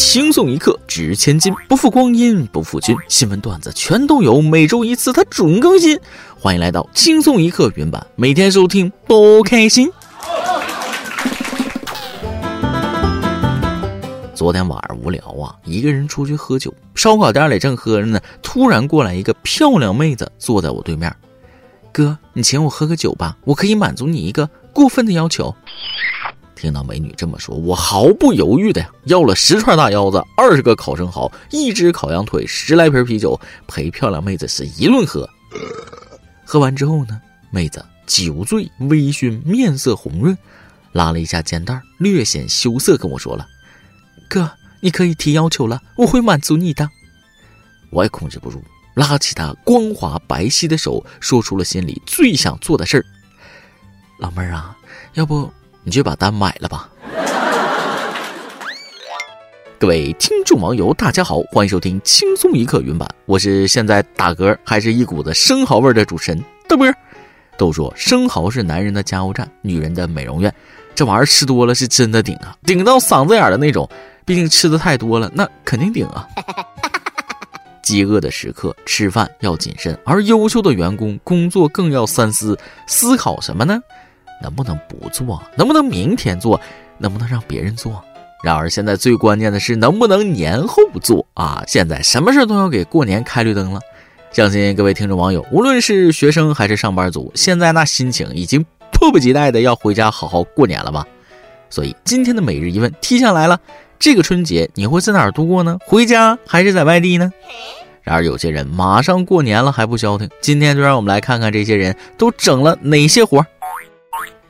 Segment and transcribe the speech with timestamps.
[0.00, 2.96] 轻松一刻值千金，不负光阴不负君。
[3.06, 6.00] 新闻段子全都有，每周一次，它准更新。
[6.40, 9.92] 欢迎来到轻松一刻云版，每天收听不开心。
[14.34, 21.14] 昨天晚上无聊啊，一个人出去喝酒，烧烤店里正喝着呢，突然过来一个漂亮妹子坐在我对面。
[21.92, 25.54] 哥，你请我喝个酒吧，我可以满足你一个过分的要求。
[26.60, 35.26] 听到美女这么说，我毫不犹豫的要了十串大腰子、二十个烤生蚝、一只烤羊腿、十来瓶啤酒，陪漂亮妹子是一顿喝。
[36.44, 37.18] 喝完之后呢，
[37.50, 40.36] 妹子酒醉微醺，面色红润，
[40.92, 43.46] 拉了一下肩带，略显羞涩，跟我说了。
[44.28, 44.50] 哥，
[44.80, 46.86] 你可以提要求了，我会满足你的。
[47.90, 53.04] 我也控制不住，拉起他光滑白皙的手，说出了心里最想做的事儿。
[54.18, 54.76] 老妹儿啊，
[55.14, 55.50] 要不
[55.82, 56.88] 你就把单买了吧。
[59.78, 66.86] 各位听众网友，大家好，欢迎收听轻松一刻云版，我是现在打嗝还是一股子生蚝味的主持人豆波。
[67.56, 70.54] 都说生蚝是男人的加油站，女人的美容院，
[70.94, 73.88] 这玩意儿吃多了是真的顶啊，顶到嗓子眼的那种。
[74.26, 76.28] 毕竟吃的太多了，那肯定顶啊！
[77.82, 82.56] 饥饿的时刻吃饭要谨慎，而优秀的员工工作更要三思。
[82.86, 83.80] 思考什么呢？
[84.42, 85.42] 能不能不做？
[85.56, 86.60] 能不能明天做？
[86.98, 88.02] 能不能让别人做？
[88.42, 91.62] 然而现在最关键的是能不能年后做啊！
[91.66, 93.80] 现在什么事都要给过年开绿灯了。
[94.32, 101.06] 相信各位听众网友，无论是学生还是上班族，现在那心情已经迫不及待的要回家好好过年了吧？
[101.68, 103.60] 所以今天的每日一问提下来了。
[103.98, 105.78] 这个春节你会在哪儿度过呢？
[105.84, 107.30] 回家还是在外地呢？
[108.02, 113.46] 然而有些人马上过年了还不消停，今天就让我们来看看这些人都整了哪些活儿。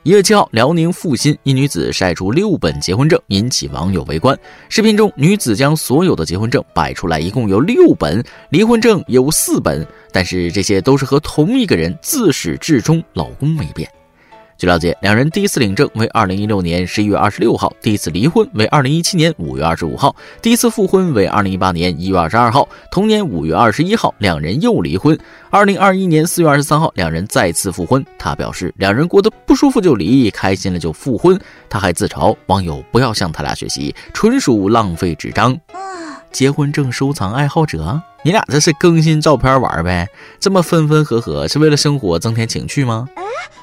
[0.03, 4.35] 一月七号，辽宁阜新一女子晒出六本结婚证，引起网友围观。
[4.67, 13.87] 视频中，女子将所有的结婚证摆出来，一共有六本，离婚证有四本，但是这些都是和同一个人自始至终，老公没变。
[14.61, 22.69] 据了解，两人第一次领证为二零一六年十一月二十六号，第一次离婚为二零一七年五月二十五号，第一次复婚为二零一八年一月二十二号。
[22.91, 25.17] 同年五月二十一号，两人又离婚。
[25.49, 28.05] 二零二一年四月二十三号，两人再次复婚。
[28.19, 31.35] 他表示，两人过得不舒服就离，开心了就复婚。
[31.67, 35.59] 他还自嘲网友不要向他俩学习，纯属浪费纸张。
[36.31, 40.07] 结婚证收藏爱好者，你俩这是更新照片玩呗？
[40.39, 43.07] 这么分分合合是为了生活增添情趣吗？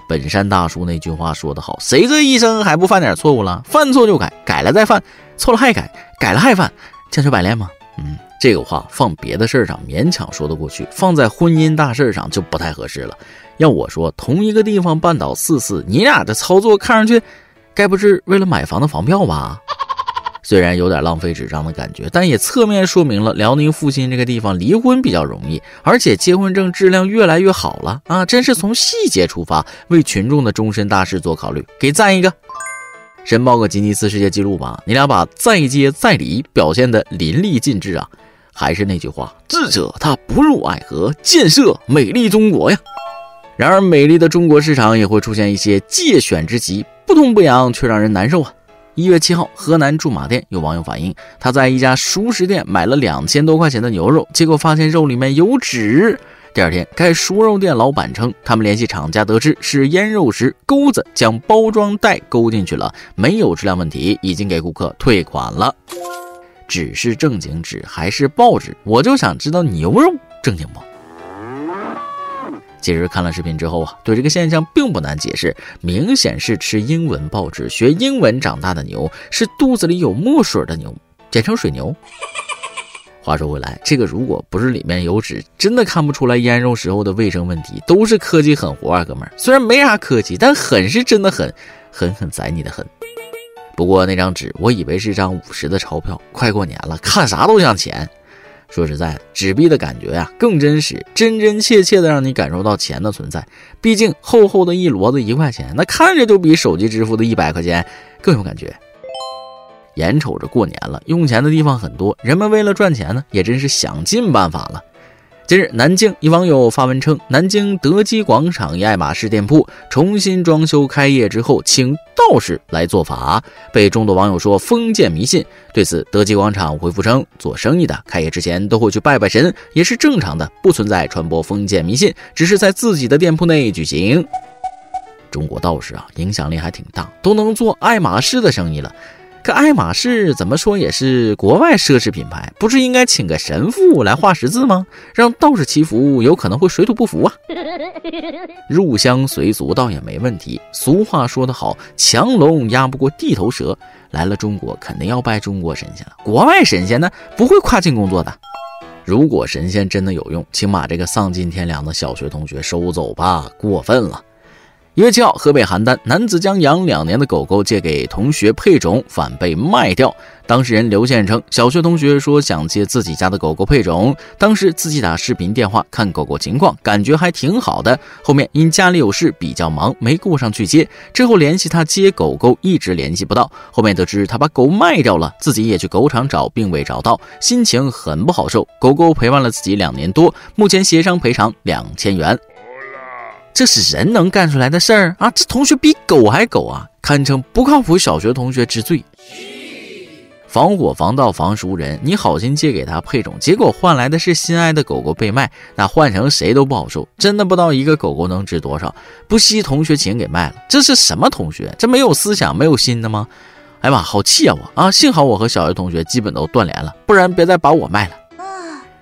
[0.08, 3.62] 本山大叔那句话说得好：“谁这一生还不犯点错误了？
[3.66, 5.02] 犯错就改，改了再犯，
[5.36, 6.72] 错了还改，改了还犯，
[7.10, 7.68] 千锤百炼吗？”
[7.98, 13.14] 嗯，这个话放别的事儿上勉强说得过去，放在婚姻大事上就不太合适了。
[13.58, 17.20] 要我说，同一个地方绊倒四次，你俩的操作看上去，
[17.74, 19.60] 该不是为了买房的房票吧？
[20.48, 28.24] 虽然有点浪费纸张的感觉，但也侧面说明了辽宁阜新这个地方离婚比较容易，而且结婚证质量越来越好了啊！
[28.24, 32.32] 真是从细节出发，为群众的终身大事做考虑，给赞一个！
[33.26, 34.82] 申报个吉尼斯世界纪录吧！
[34.86, 38.08] 你俩把再接再厉表现的淋漓尽致啊！
[38.54, 42.78] 还是那句话，智者他不入爱河，建设美丽中国呀！
[43.58, 48.54] 然而，美丽的中国市场也会出现一些借选之急，不痛不痒却让人难受啊！
[48.98, 56.18] 一月七号，河南驻马店有网友反映，他在一家熟食店买了两千多块钱的牛肉，结果发现肉里面有纸。
[56.52, 65.72] 第二天，该熟肉店老板称，他们联系厂家得知是腌肉时钩子将包装袋勾进去了，没有质量问题，已经给顾客退款了。
[66.66, 68.76] 纸是正经纸还是报纸？
[68.82, 70.80] 我就想知道牛肉正经不？
[72.80, 80.94] 其实看了视频之后啊，对这个现象并不难解释，明显是吃英文报纸、学英文长大的牛，是肚子里有墨水的牛，
[81.30, 81.94] 简称水牛。
[83.20, 89.32] 话说回来，这个如果不是里面有纸，真的看不出来腌肉时候的卫生问题，都是科技狠活啊，哥们儿。
[89.36, 91.52] 虽然没啥科技，但狠是真的狠，
[91.92, 92.86] 狠狠宰你的狠。
[93.76, 98.08] 不过那张纸，我以为是张五十的钞票，快过年了，看啥都像钱。
[98.70, 103.46] 说实在的，纸币的感觉呀更真实，真真切切的让你感受到钱的存在。
[103.80, 107.84] 毕竟厚厚的一摞子一块钱，那看着就比手机支付的一百块钱
[108.20, 108.74] 更有感觉。
[109.94, 114.82] 眼瞅着过年了，用钱的地方很多，人们为了赚钱呢，也真是想尽办法了。
[115.48, 123.42] 近日，南京一网友发文称，南京德基广场一爱马仕店铺重新装修开业之后，请道士来做法，
[123.72, 125.42] 被众多网友说封建迷信。
[125.72, 134.22] 对此，德基广场回复称，做生意的开业之前都会去拜拜神，也是正常的，不存在传播封建迷信，只是在自己的店铺内举行。
[135.30, 138.94] 中国道士啊，影响力还挺大，都能做爱马仕的生意了。
[139.48, 144.86] 可爱马仕怎么说也是国外奢侈品牌，不是应该请个神父来画十字吗？
[145.14, 147.32] 让道士祈福有可能会水土不服啊。
[148.68, 150.60] 入乡随俗倒也没问题。
[150.70, 153.74] 俗话说得好，强龙压不过地头蛇。
[154.10, 158.30] 来了中国肯定要拜中国神仙了，国外神仙呢不会跨境工作的。
[159.06, 164.20] 如果神仙真的有用，请把这个丧尽天良的小学同学收走吧，过分了。
[164.98, 170.12] 一月七号，河北邯郸男子将养两年的狗狗借给同学配种，反被卖掉。
[170.44, 177.96] 当事人刘先生称，小学同学说想借自己家的狗狗配种，当时自己打视频电话看狗狗情况，感觉还挺好的。
[178.24, 180.88] 后面因家里有事比较忙，没顾上去接。
[181.14, 183.48] 之后联系他接狗狗，一直联系不到。
[183.70, 188.66] 后面得知他把狗卖掉了，自己也去狗场找，并未找到，心情很不好受。
[188.80, 192.36] 狗狗陪伴了自己两年多，目前协商赔偿两千元。
[193.52, 195.30] 这是人能干出来的事儿啊！
[195.32, 199.04] 这同学比狗还狗啊，堪称不靠谱小学同学之最。
[200.46, 207.06] 防火防盗防熟人，你好心借给他配种，结果换来的是心爱的狗狗被卖，那换成谁都不好受。
[207.18, 208.94] 真的不知道一个狗狗能值多少，
[209.26, 211.74] 不惜同学钱给卖了，这是什么同学？
[211.76, 213.26] 这没有思想、没有心的吗？
[213.80, 214.90] 哎呀妈，好气啊我啊！
[214.90, 218.14] 幸好我和小学同学基本都断联了，不然别再把我卖了。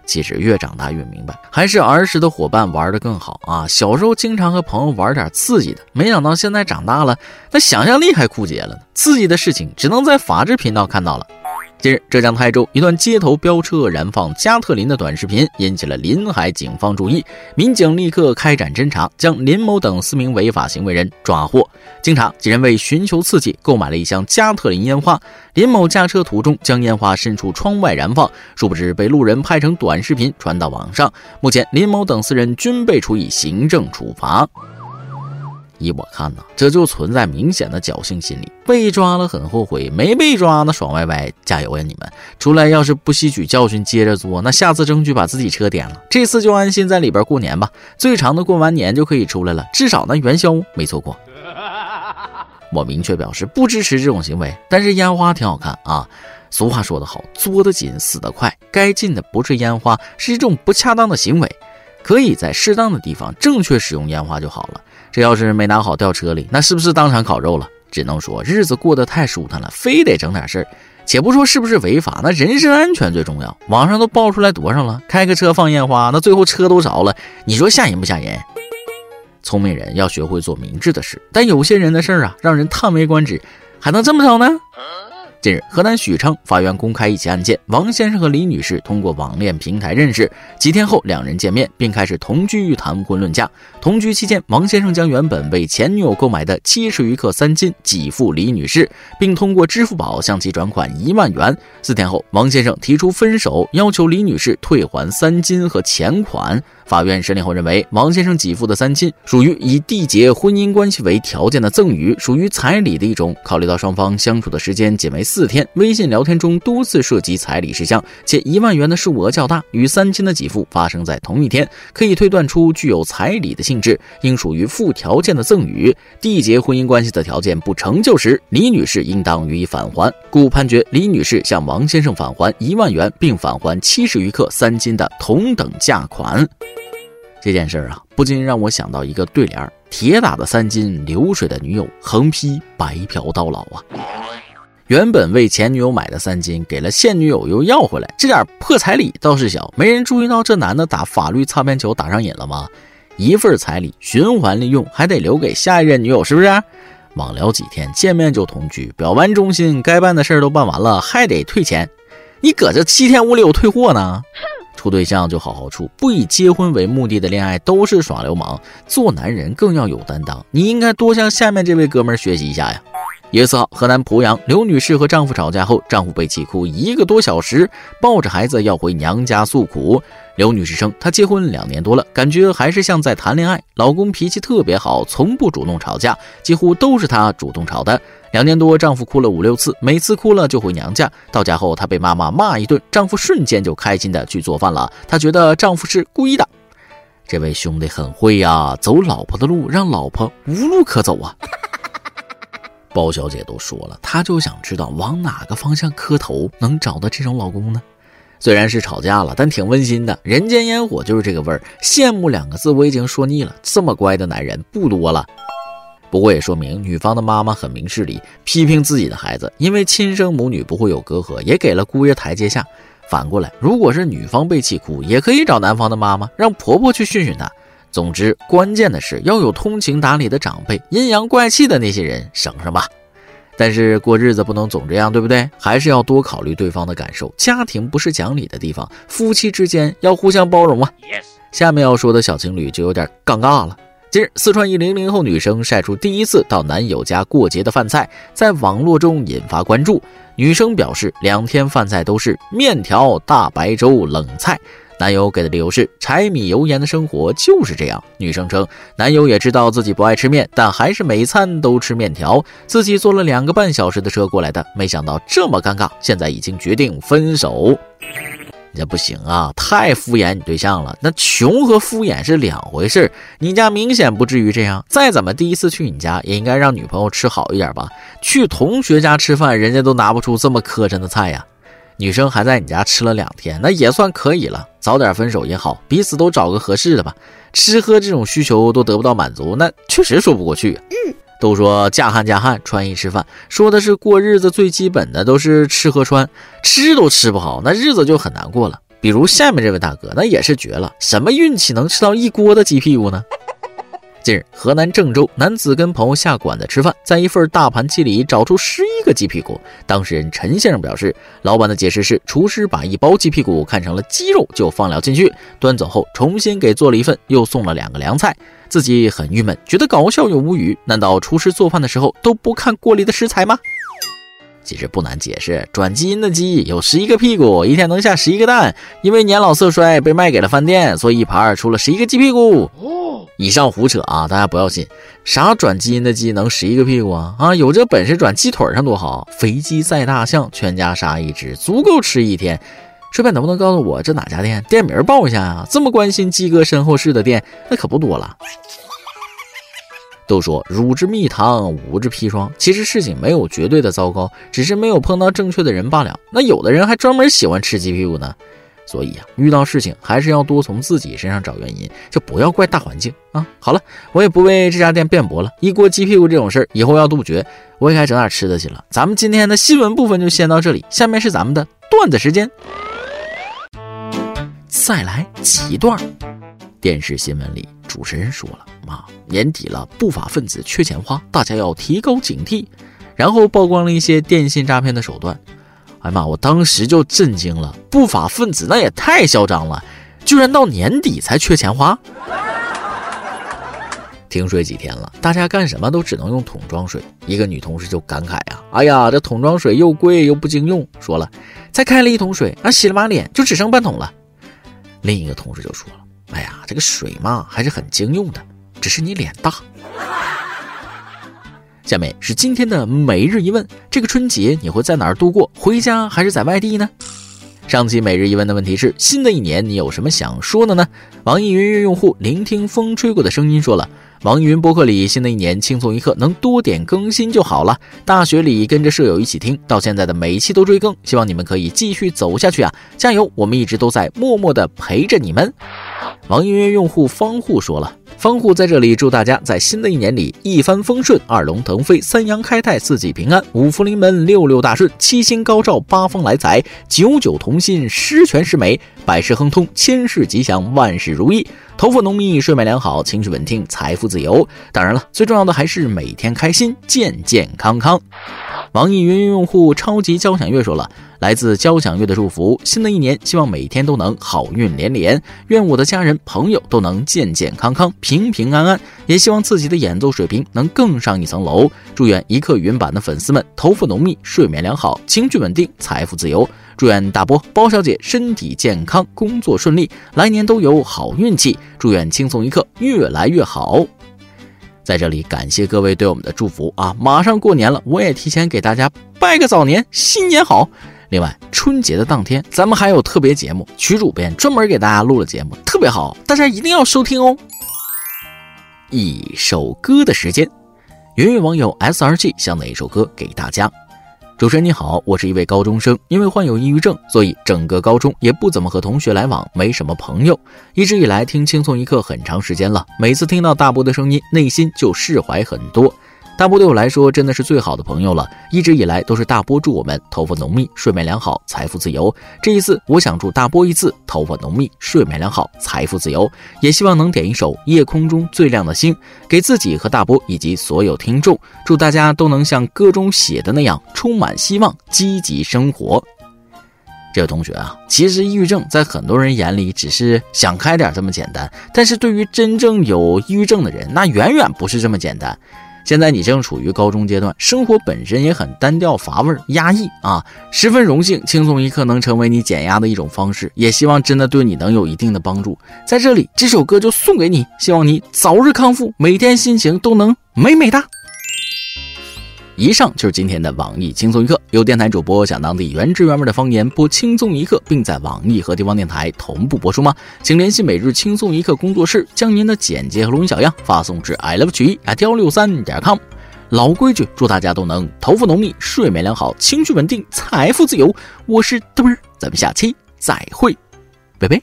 [0.06, 3.66] 其实越长大越明白，还是儿时的伙伴玩的更好啊！
[3.68, 7.16] 小时候经常和朋友玩点刺激的，没想到现在长大了，
[7.50, 8.80] 那想象力还枯竭了呢。
[8.94, 11.26] 刺激的事情只能在法制频道看到了。
[11.86, 17.24] 近日，浙江台州一段街头飙车燃放加特林的短视频引起了临海警方注意，
[17.54, 21.64] 民警立刻开展侦查，将林某等四名违法行为人抓获。
[22.02, 25.16] 经查，几人为寻求刺激，购买了一箱加特林烟花。
[25.54, 31.12] 林某驾车途中将烟花伸出窗外燃放，殊不知被路人拍成短视频传到网上。
[31.40, 34.44] 目前，林某等四人均被处以行政处罚。
[35.78, 41.32] 依我看呢，这就存在明显的侥幸心理，被抓了很后悔，没被抓呢爽歪歪。
[41.44, 42.11] 加油呀你们！
[42.38, 46.02] 出来要是不吸取教训，接着作，那下次争取把自己车点了。
[46.11, 51.17] 这次就安心在里边过年吧，最长的过完年就可以出来了，至少呢元宵没错过。
[52.73, 56.08] 我明确表示不支持这种行为，但是烟花挺好看啊。
[56.50, 58.56] 俗话说得好，作得紧，死得快。
[58.70, 61.56] 该禁的不是烟花，是一种不恰当的行为。
[62.02, 64.81] 可以在适当的地方正确使用烟花就好了。
[65.16, 67.66] 这要是没拿好掉车里，那是不是当场烤肉了？
[67.90, 70.66] 只能说日子过得太舒坦了，非得整点事儿。
[71.06, 73.56] 且不说是不是违法，那人身安全最重要。
[73.68, 75.00] 网上都爆出来多少了？
[75.08, 77.16] 开个车放烟花，那最后车都着了，
[77.46, 78.38] 你说吓人不吓人？
[79.42, 83.40] 聪明人要学会做明智的事，但有些人的事儿啊，让人叹为观止，
[83.80, 84.50] 还能这么着呢？
[85.46, 90.28] 近日，河南许昌法院公开一起案件：王先生和李女士通过网恋平台认识，
[90.58, 93.48] 几天后两人见面，并开始同居谈婚论嫁。
[93.81, 98.90] 同居期间，王先生将原本为前女友购买的七十余克三金给付李女士，
[99.20, 101.56] 并通过支付宝向其转款一万元。
[101.81, 106.60] 四天后，王先生提出分手，要求李女士退还三金和钱款。
[106.87, 113.34] 法院审理后认为，王先生给付的三金属于以缔结婚姻关系为条件的赠与，属于彩礼的一种。
[113.44, 125.94] 考虑到双方相处的时间仅为四天，微信聊天中多次涉及彩礼事项，且一万元的数额较大，与三金的给付发生在同一天，可以推断出具有彩礼的性质，应属于附条件的赠与。
[126.22, 136.49] 缔结婚姻关系的条件不成就时，李女士应当予以返还，故判决李女士向王先生返还一万元，并返还七十余克三金的同等价款。
[137.42, 143.84] 这件事儿啊，不禁让我想到一个对联：铁打的三金，流水的女友，横批白嫖到老啊。
[144.88, 152.69] 原本为前女友买的三金，给了现女友又要回来，这点破彩礼倒是小，没人注意到这男的打法律擦边球打上瘾了吗？
[153.16, 156.62] 一份彩礼循环利用，还得留给下一任女友，是不是？
[157.14, 161.88] 网聊几天，见面就同居，表完忠心，该办的事儿都办完了，还得退钱，
[162.40, 164.23] 你搁这七天无理由退货呢？
[164.76, 168.61] 处对象就好好处，不以结婚为目的的恋爱都是耍流氓。
[168.87, 172.81] 做男人更要有担当，你应该多向下面这位哥们儿学习一下呀。
[173.33, 177.68] 一月四号，河南濮阳刘女士和丈夫吵架后，丈夫被气哭一个多小时，
[178.00, 180.00] 抱着孩子要回娘家诉苦。
[180.37, 188.00] 刘女士称，她结婚两年多了，感觉还是像在谈恋爱，老公脾气特别好，从不主动吵架，几乎都是她主动吵的。
[188.30, 191.11] 两年多，丈夫哭了五六次，每次哭了就回娘家。
[191.33, 194.90] 到家后，她被妈妈骂一顿，丈夫瞬间就开心的去做饭了。
[195.09, 196.49] 她觉得丈夫是故意的。
[197.26, 201.35] 这位兄弟很会呀，走老婆的路，让老婆无路可走啊。
[202.96, 207.82] 包小姐都说了，她就想知道往哪个方向磕头能找到这种老公呢？
[208.40, 210.18] 虽然是吵架了，但挺温馨的。
[210.22, 211.60] 人间烟火就是这个味儿。
[211.82, 215.26] 羡慕两个字我已经说腻了，这么乖的男人不多了。
[216.10, 222.64] 不过也说明女方的妈妈很明事理，批评自己的孩子，因为亲生母女不会有隔阂，也给了姑爷台阶下。
[223.10, 227.46] 反过来，如果是女方被气哭，也可以找男方的妈妈，让婆婆去训训她。
[227.96, 232.86] 总之，关键的是要有通情达理的长辈，阴阳怪气的那些人省省吧。
[233.56, 235.48] 但是过日子不能总这样，对不对？
[235.58, 237.32] 还是要多考虑对方的感受。
[237.38, 240.92] 家庭不是讲理的地方，夫妻之间要互相包容啊。
[241.52, 243.74] 下面要说的小情侣就有点尴尬了。
[244.10, 250.02] 近日，四川一零零后女生晒出第一次到男友家过节的饭菜，在网络中引发关注。
[250.34, 254.60] 女生表示，两天饭菜都是面条、大白粥、冷菜。
[254.98, 258.02] 男友给的理由是柴米油盐的生活就是这样。
[258.18, 262.42] 女生称，男友也知道自己不爱吃面，但还是每餐都吃面条。
[262.66, 267.78] 自己坐了两个半小时的车过来的，没想到这么尴尬，现在已经决定分手。
[268.74, 270.94] 这不行啊，太敷衍你对象了。
[271.00, 273.10] 那穷和敷衍是两回事。
[273.38, 274.84] 你家明显不至于这样。
[274.86, 277.88] 再怎么第一次去你家，也应该让女朋友吃好一点吧？
[278.20, 281.42] 去同学家吃饭，人家都拿不出这么磕碜的菜呀。
[281.96, 284.68] 女生还在你家吃了两天，那也算可以了。
[284.87, 287.12] 早点分手也好，彼此都找个合适的吧。
[287.52, 290.78] 吃喝这种需求都得不到满足，那确实说不过去。
[290.90, 296.31] 嗯，都说嫁汉嫁汉，穿衣吃饭，说的是过日子最基本的都是吃喝穿，
[296.62, 298.78] 吃都吃不好，那日子就很难过了。
[299.00, 303.25] 比如下面这位大哥，那也是绝了，什么运气能吃到一锅的鸡屁股呢？
[304.26, 309.61] 近日，河南郑州男子跟朋友下馆子吃饭，在一份大盘鸡里找出十一个鸡屁股。
[309.87, 318.37] 当事人陈先生表示，老板的解释是，厨师把一包鸡屁股看成了鸡肉，就放了进去，端走后重新给做了一份，又送了两个凉菜。
[318.68, 320.76] 自己很郁闷，觉得搞笑又无语。
[320.87, 323.56] 难道厨师做饭的时候都不看锅里的食材吗？
[324.64, 328.75] 其实不难解释，转基因的鸡有十一个屁股，一天能下十一个蛋。
[329.02, 332.68] 因为年老色衰被卖给了饭店，所以一盘出了十一个鸡屁股。
[333.37, 334.87] 以上胡扯啊，大家不要信。
[335.25, 337.35] 啥转基因的鸡能十一个屁股啊？
[337.38, 339.28] 啊，有这本事转鸡腿上多好！
[339.38, 342.59] 肥鸡赛大象，全家杀一只，足够吃一天。
[343.12, 344.62] 顺便能不能告诉我这哪家店？
[344.69, 345.66] 店名报一下啊！
[345.71, 348.37] 这么关心鸡哥身后事的店，那可不多了。
[350.26, 352.50] 都说乳之蜜糖，无之砒霜。
[352.59, 356.19] 其实事情没有绝对的糟糕，只是没有碰到正确的人罢了。
[356.33, 358.35] 那有的人还专门喜欢吃鸡屁股呢。
[358.87, 363.47] 所以啊，遇到事情还是要多从自己身上找原因，就不要怪大环境啊。
[363.59, 363.81] 好了，
[364.12, 365.50] 我也不为这家店辩驳了。
[365.61, 367.45] 一锅鸡屁股这种事儿以后要杜绝，
[367.78, 368.85] 我也该整点吃的去了。
[368.90, 372.50] 咱们今天的新闻部分就先到这里，下面是咱们的段子时间。
[374.69, 376.00] 再来几段。
[376.81, 382.64] 电视新闻里，主持人说了：“妈，年底了，不法分子缺钱花，大家要提高警惕。”
[383.16, 385.37] 然后曝光了一些电信诈骗的手段。
[386.06, 389.82] 哎妈，我当时就震惊了，不法分子那也太嚣张了，
[390.25, 391.98] 居然到年底才缺钱花。
[394.28, 397.02] 停水几天了，大家干什么都只能用桶装水。
[397.26, 401.28] 一个女同事就感慨啊：“哎呀，这桶装水又贵又不经用。”说了，
[401.72, 404.12] 再开了一桶水，啊，洗了把脸就只剩半桶了。
[405.02, 405.98] 另一个同事就说了。
[406.30, 408.40] 哎呀，这个水嘛还是很经用的，
[408.80, 409.52] 只是你脸大。
[411.87, 415.49] 下面是今天的每日一问：这个春节你会在哪儿度过？
[415.57, 416.90] 回家还是在外地呢？
[417.69, 420.85] 上期每日一问的问题是：新的一年你有什么想说的呢？
[421.23, 423.88] 网易云音乐用户聆听风吹过的声音说了。
[424.23, 427.78] 网易云播客里，新的一年轻松一刻，能多点更新就好了。
[428.05, 432.75] 大学里跟着舍友一起听，到现在的每一期都追更，希望你们可以继续走下去啊！
[432.97, 435.52] 加油，我们一直都在默默的陪着你们。
[436.28, 437.96] 网易云用户方户说了。
[438.18, 451.46] 方户在这里祝大家在新的一年里一帆风顺、二龙腾飞、三阳开泰、四季平安、五福临门、六六大顺、七星高照、八方来财、九九同心、十全十美、百事亨通、千事吉祥、万事如意、
[451.76, 454.48] 头发浓密、睡眠良好、情绪稳定、财富自由。
[454.72, 458.00] 当然了，最重要的还是每天开心、健健康康。
[458.73, 460.90] 网易云用户超级交响乐说了。
[461.18, 471.70] 来自交响乐的祝福，新的一年希望每天都能好运连连，愿我的家人朋友都能健健康康、平平安安，也希望自己的演奏水平能更上一层楼。
[471.94, 476.46] 祝愿一刻云版的粉丝们头发浓密、睡眠良好、情绪稳定、财富自由。
[476.76, 481.58] 祝愿大波、包小姐身体健康、工作顺利，来年都有好运气。
[481.78, 483.87] 祝愿轻松一刻越来越好。
[484.87, 486.95] 在这里感谢各位对我们的祝福啊！
[486.97, 488.88] 马上过年了，我也提前给大家
[489.19, 490.69] 拜个早年，新年好。
[491.09, 497.37] 另外，春节的当天，咱们还有特别节目，曲主编专门给大家录了节目，特别好，大家一定要收听哦。
[498.90, 500.49] 一首歌的时间，
[501.16, 503.69] 云云网友 S R G 想哪一首歌给大家？
[504.38, 510.38] 主持人你好，我是一位高中生，因为患有抑郁症，所以整个高中也不怎么和同学来往，没什么朋友。
[510.75, 515.90] 一直以来听轻松一刻很长时间了，每次听到大波的声音，内心就释怀很多。
[516.38, 522.14] 大波对我来说真的是最好的朋友了，一直以来都是大波祝我们头发浓密、睡眠良好、财富自由。
[522.43, 528.95] 这一次，我想祝大波一次头发浓密、睡眠良好、财富自由，也希望能点一首《夜空中最亮的星》，
[529.26, 536.05] 给自己和大波以及所有听众，祝大家都能像歌中写的那样，充满希望，积极生活。
[537.14, 545.38] 这位同学啊，其实抑郁症在很多人眼里只是想开点这么简单，但是对于真正有抑郁症的人，那远远不是这么简单。
[545.87, 550.21] 现在你正处于高中阶段，生活本身也很单调乏味、压抑啊！
[550.50, 555.57] 十分荣幸，轻松一刻能成为你减压的一种方式，也希望真的对你能有一定的帮助。
[555.87, 560.85] 在这里，这首歌就送给你，希望你早日康复，每天心情都能美美哒。
[562.56, 569.94] 以上就是今天的网易轻松一刻，由电台主播讲当地原汁原味的方言播轻松一刻，并在网易和地方电台同步播出吗？
[570.22, 575.98] 请联系每日轻松一刻工作室，将您的简介和录音小样发送至 i love 曲艺 at 幺六三点 com。
[576.48, 580.94] 老规矩，祝大家都能头发浓密、睡眠良好、情绪稳定、财富自由。
[581.26, 583.54] 我是嘚儿，咱们下期再会，
[584.18, 584.40] 拜拜。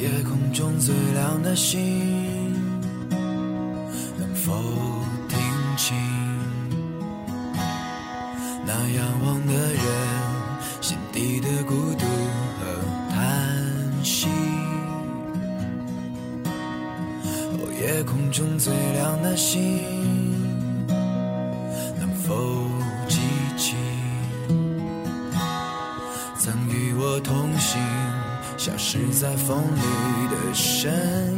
[0.00, 2.17] 夜空中最亮的星。
[8.70, 9.82] 那仰望的人
[10.82, 12.04] 心底的孤独
[12.60, 12.60] 和
[13.08, 13.18] 叹
[14.04, 14.28] 息？
[17.54, 19.80] 哦，夜空中最亮的星，
[21.98, 22.68] 能否
[23.08, 23.20] 记
[23.56, 23.74] 起
[26.38, 27.80] 曾与我同行、
[28.58, 29.80] 消失在风里
[30.28, 30.92] 的身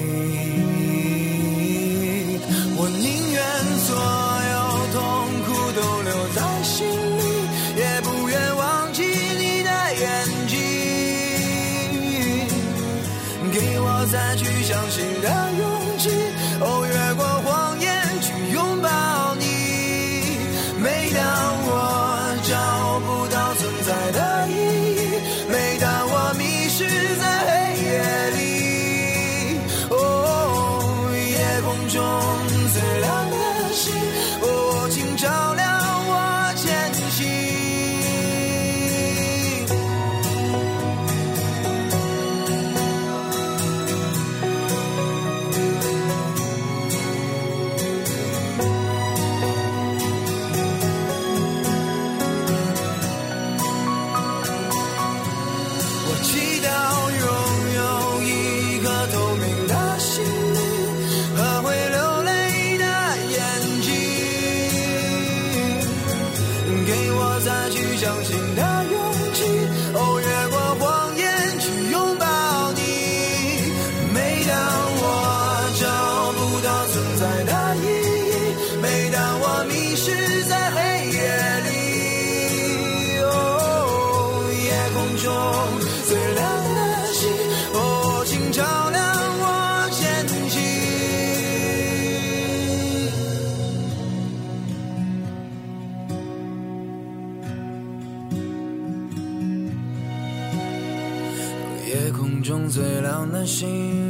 [14.05, 16.09] 再去相信的勇气。
[16.59, 17.90] 哦，越过谎言
[103.41, 104.00] 关心。